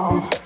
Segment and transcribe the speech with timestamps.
[0.00, 0.39] trouble.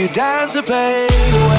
[0.00, 1.49] you down to pain.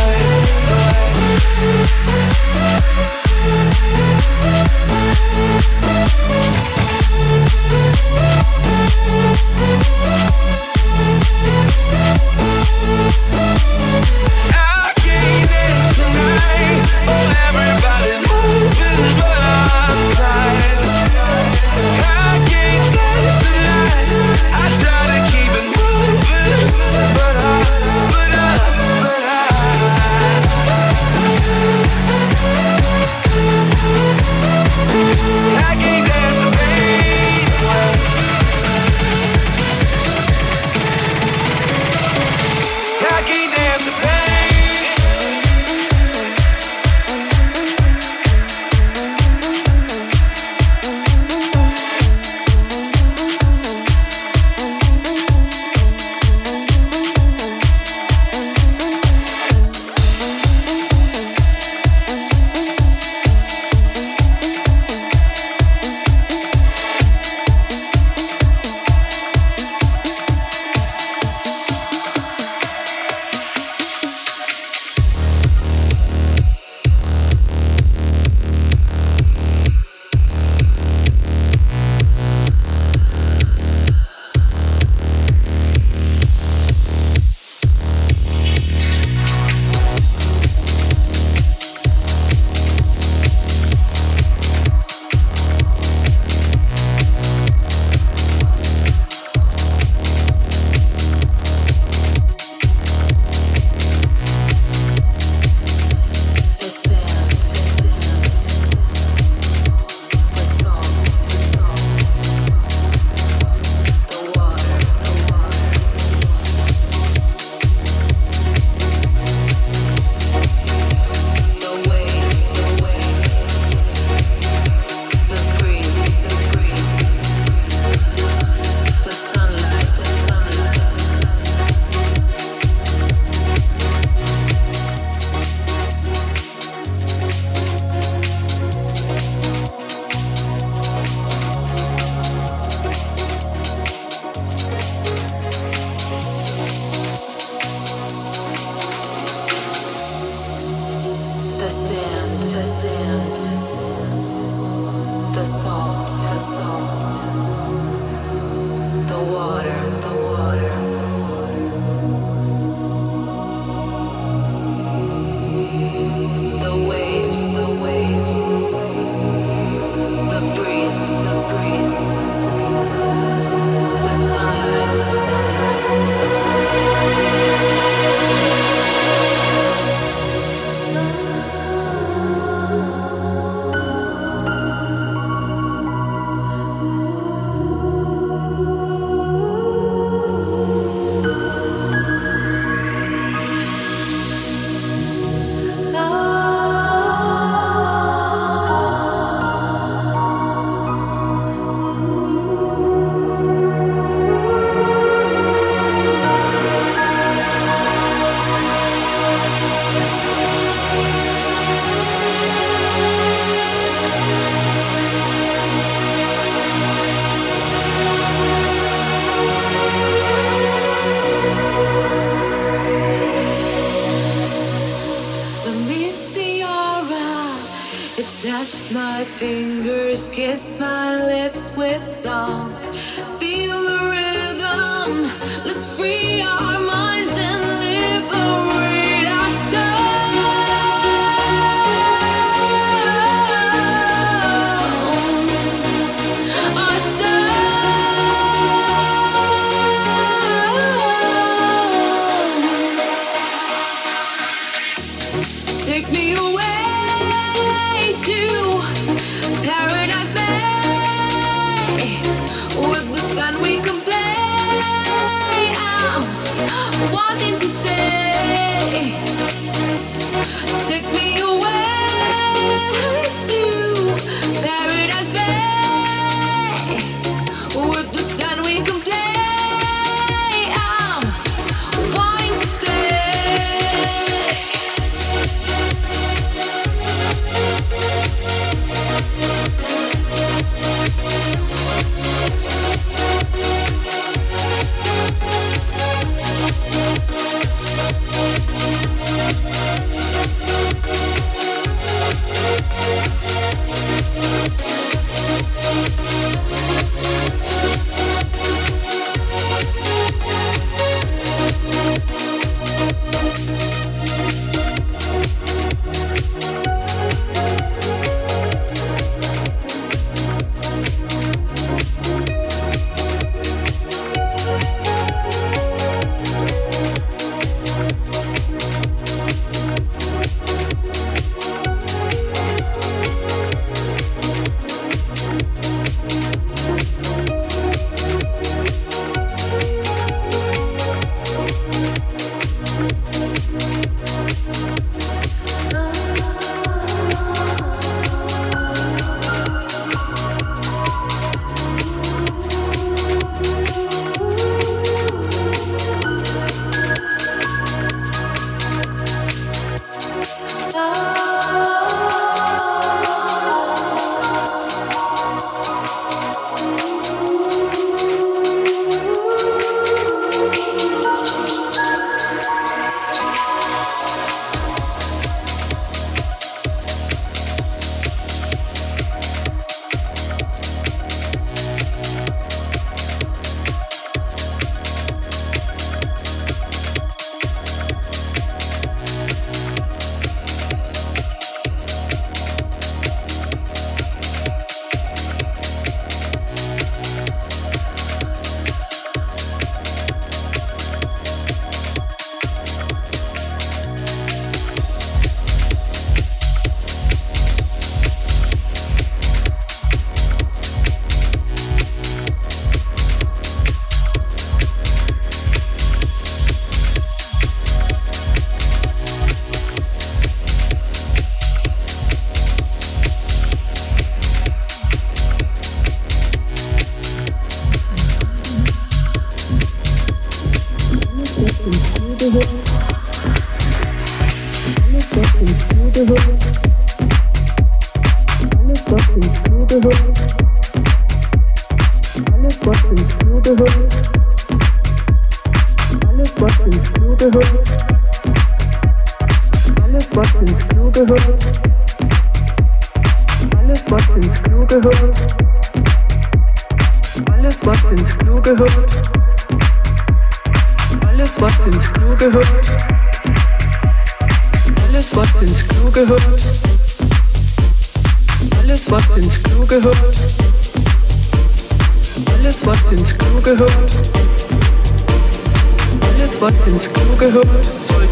[432.42, 432.81] to hit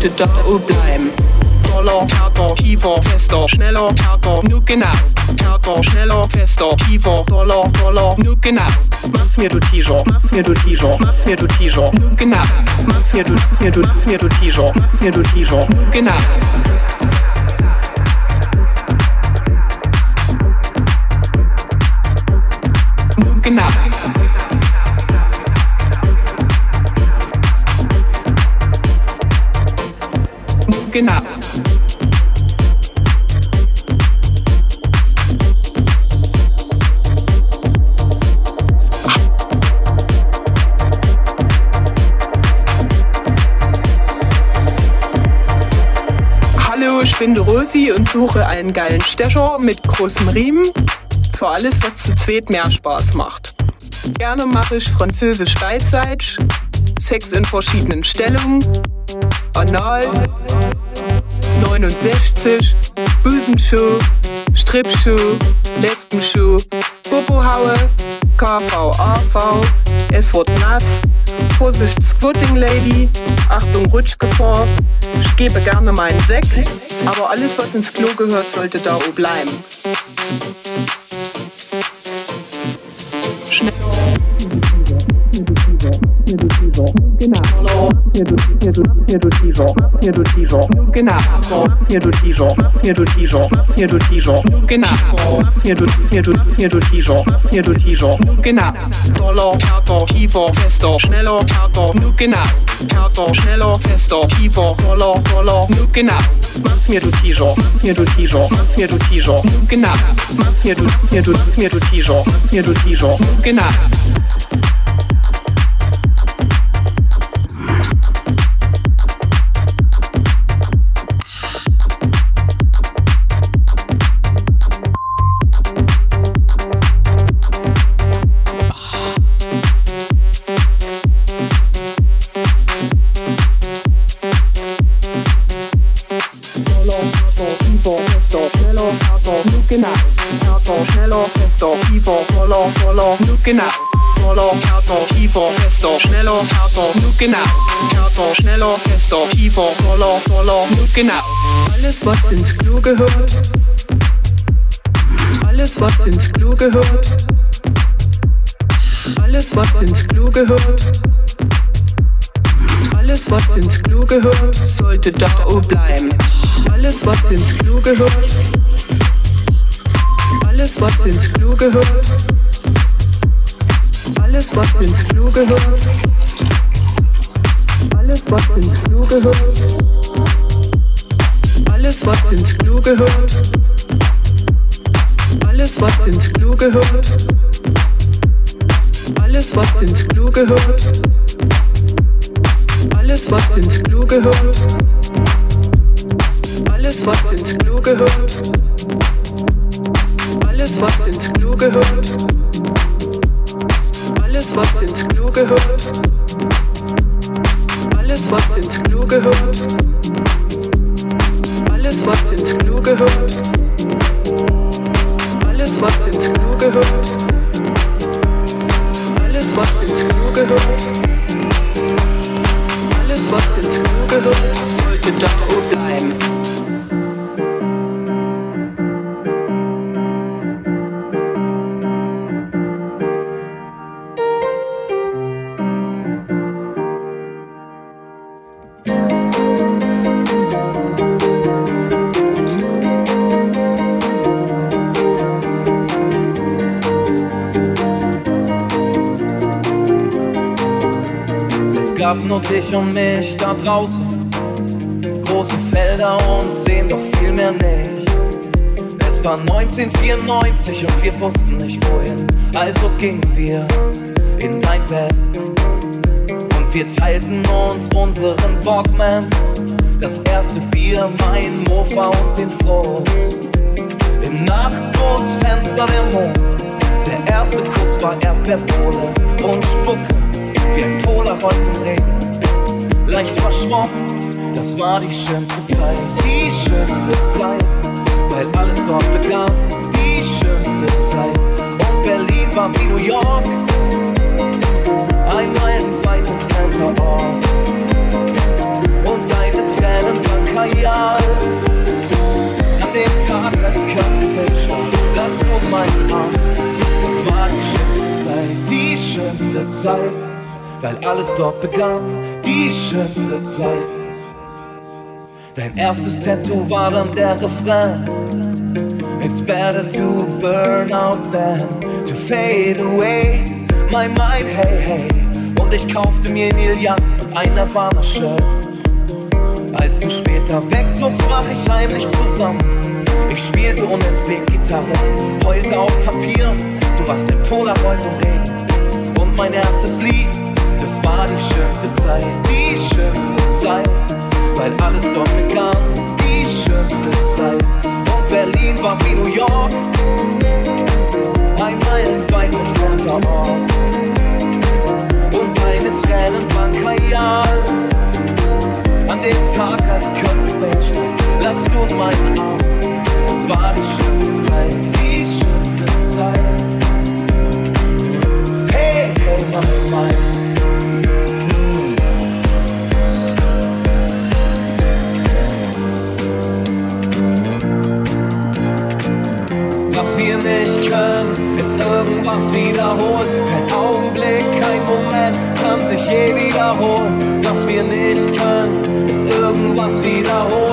[0.07, 0.25] da
[0.65, 1.11] bleiben.
[1.63, 4.87] Doller, härter, tiefer, fester, schneller, härter, nur genau.
[5.43, 8.67] Härter, schneller, fester, tiefer, doller, doller, nur genau.
[9.11, 12.37] Mach's mir du T-Shirt, mach's mir du T-Shirt, mach's mir du T-Shirt, nur genau.
[12.87, 15.67] Mach's mir du, mach's mir du, mach's mir du T-Shirt, mach's mir du T-Shirt.
[30.99, 31.21] Genau.
[46.69, 50.65] Hallo, ich bin Rosi und suche einen geilen Stecher mit großem Riemen
[51.37, 53.55] für alles, was zu zweit mehr Spaß macht.
[54.17, 56.37] Gerne mache ich Französisch Beidseits,
[56.99, 58.63] Sex in verschiedenen Stellungen,
[59.53, 60.09] Anal,
[61.61, 62.75] 69,
[63.23, 63.99] Büsenschuh,
[64.53, 65.37] Stripschuh,
[65.81, 66.61] Lesbenschuh,
[67.09, 67.73] Popohaue,
[68.37, 69.65] KVAV,
[70.11, 71.01] es wird nass,
[71.57, 73.09] Vorsicht Squatting Lady,
[73.49, 74.67] Achtung Rutschgefahr,
[75.19, 76.67] ich gebe gerne meinen Sekt,
[77.05, 79.21] aber alles was ins Klo gehört sollte da oben
[86.79, 87.41] dijo, genau,
[88.13, 91.17] seducido, seducido, seducido, genau,
[91.87, 98.73] seducido, seducido, seducido, genau, seducido, seducido, seducido, genau,
[99.13, 102.43] dolo, harto, tiefo, festo, schnello, harto, nu genau,
[102.93, 106.19] harto, schnello, festo, tiefo, dolo, dolo, nu genau,
[106.77, 109.95] seducido, seducido, seducido, genau,
[110.51, 113.69] seducido, seducido, seducido, genau,
[142.09, 143.63] redutivo, redutivo, genau.
[143.63, 143.89] genau.
[144.19, 147.37] Schneller, härter, tiefer, fester, schneller, härter, nur genau.
[147.93, 150.19] Härter, schneller, fester, tiefer, voller,
[150.75, 151.13] nur genau.
[151.73, 153.49] Alles, was ins Klo gehört.
[155.47, 157.25] Alles, was ins Klo gehört.
[159.21, 160.99] Alles, was ins Klo gehört.
[162.97, 165.27] Alles, was ins Klo gehört, sollte da
[165.67, 166.09] bleiben.
[166.71, 168.29] Alles, was ins Klo gehört.
[170.59, 171.87] Alles, was ins Klo gehört.
[174.21, 175.61] Alles, was ins Klo gehört.
[177.95, 179.53] Alles, was ins Klo gehört.
[181.71, 183.31] Alles, was ins Klo gehört.
[185.47, 187.07] Alles, was ins Klo gehört.
[189.21, 190.83] Alles, was ins Klo gehört.
[192.97, 194.57] Alles, was ins Klo gehört.
[196.69, 198.49] Alles, was ins Klo gehört.
[200.59, 202.13] Alles, was ins Klo gehört.
[204.21, 205.61] Alles, was ins Klo gehört.
[207.97, 209.57] Alles, was ins Klo gehört.
[211.71, 213.39] Alles, was ins Klo gehört.
[215.47, 217.07] Alles, was ins Klo gehört.
[219.23, 220.61] Alles, was ins Klo gehört.
[222.99, 224.35] Alles, was ins Klo gehört,
[224.65, 225.29] sollte da
[225.69, 226.28] bleiben.
[252.39, 254.05] Nur dich und mich da draußen.
[255.25, 258.11] Große Felder und sehen doch viel mehr nicht.
[259.07, 262.27] Es war 1994 und wir wussten nicht wohin.
[262.53, 263.67] Also gingen wir
[264.39, 265.15] in dein Bett
[266.31, 269.27] und wir teilten uns unseren Walkman.
[269.99, 273.49] Das erste Bier, mein Mofa und den Frust.
[274.23, 276.39] Im Nachtbus, Fenster der Mond.
[277.05, 279.13] Der erste Kuss war Erdbeerpole
[279.43, 280.07] und Spucke
[280.75, 282.28] wie ein Polaroid im Regen.
[283.11, 287.65] Leicht verschwommen, das war die schönste Zeit, die schönste Zeit,
[288.29, 289.51] weil alles dort begann,
[289.95, 291.39] die schönste Zeit.
[291.39, 293.43] Und Berlin war wie New York,
[295.27, 297.35] ein meilenweit entfernter Ort.
[299.05, 301.23] Und deine Tränen waren Kajal.
[302.79, 304.77] An dem Tag, als Körperpicture,
[305.15, 306.29] lass du meinen Arm.
[307.05, 310.29] Das war die schönste Zeit, die schönste Zeit
[310.81, 312.01] weil alles dort begann,
[312.49, 313.83] die schönste Zeit.
[315.55, 318.07] Dein erstes Tattoo war dann der Refrain.
[319.21, 321.67] It's better to burn out than
[322.05, 323.41] to fade away.
[323.91, 325.07] My mind, hey, hey.
[325.59, 328.41] Und ich kaufte mir Neil Young und ein Nirvana-Shirt.
[329.73, 333.05] Als du später wegzogst, brach ich heimlich zusammen.
[333.29, 334.93] Ich spielte unentwegt Gitarre,
[335.45, 336.51] heulte auf Papier.
[336.97, 339.19] Du warst ein Polaroid im Regen.
[339.19, 340.38] Und mein erstes Lied
[340.89, 343.89] es war die schönste Zeit, die schönste Zeit,
[344.55, 345.77] weil alles dort begann,
[346.17, 347.63] die schönste Zeit.
[347.85, 349.71] Und Berlin war wie New York,
[351.63, 353.61] ein meilenweit entfernter Ort.
[355.31, 357.59] Und deine Tränen waren kajal.
[359.09, 360.49] An dem Tag, als Köln
[360.81, 362.57] stand, lagst du in meinen Arm.
[363.27, 366.39] Es war die schönste Zeit, die schönste Zeit.
[368.71, 370.28] Hey, hey, mein, mein.
[380.49, 383.29] Nicht können, ist irgendwas wiederholen.
[383.45, 387.19] Kein Augenblick, kein Moment kann sich je wiederholen.
[387.43, 390.68] Was wir nicht können, ist irgendwas wiederholen.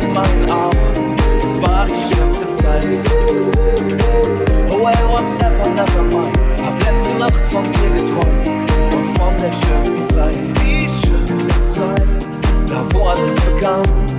[0.00, 1.16] In meinen Armen.
[1.44, 3.00] Es war die schönste Zeit.
[4.70, 6.36] Oh well, whatever, never mind.
[6.64, 8.48] Hab letzte Nacht von dir geträumt
[8.94, 10.38] und von der schönsten Zeit.
[10.64, 12.06] Die schönste Zeit,
[12.68, 14.15] da wo alles begann.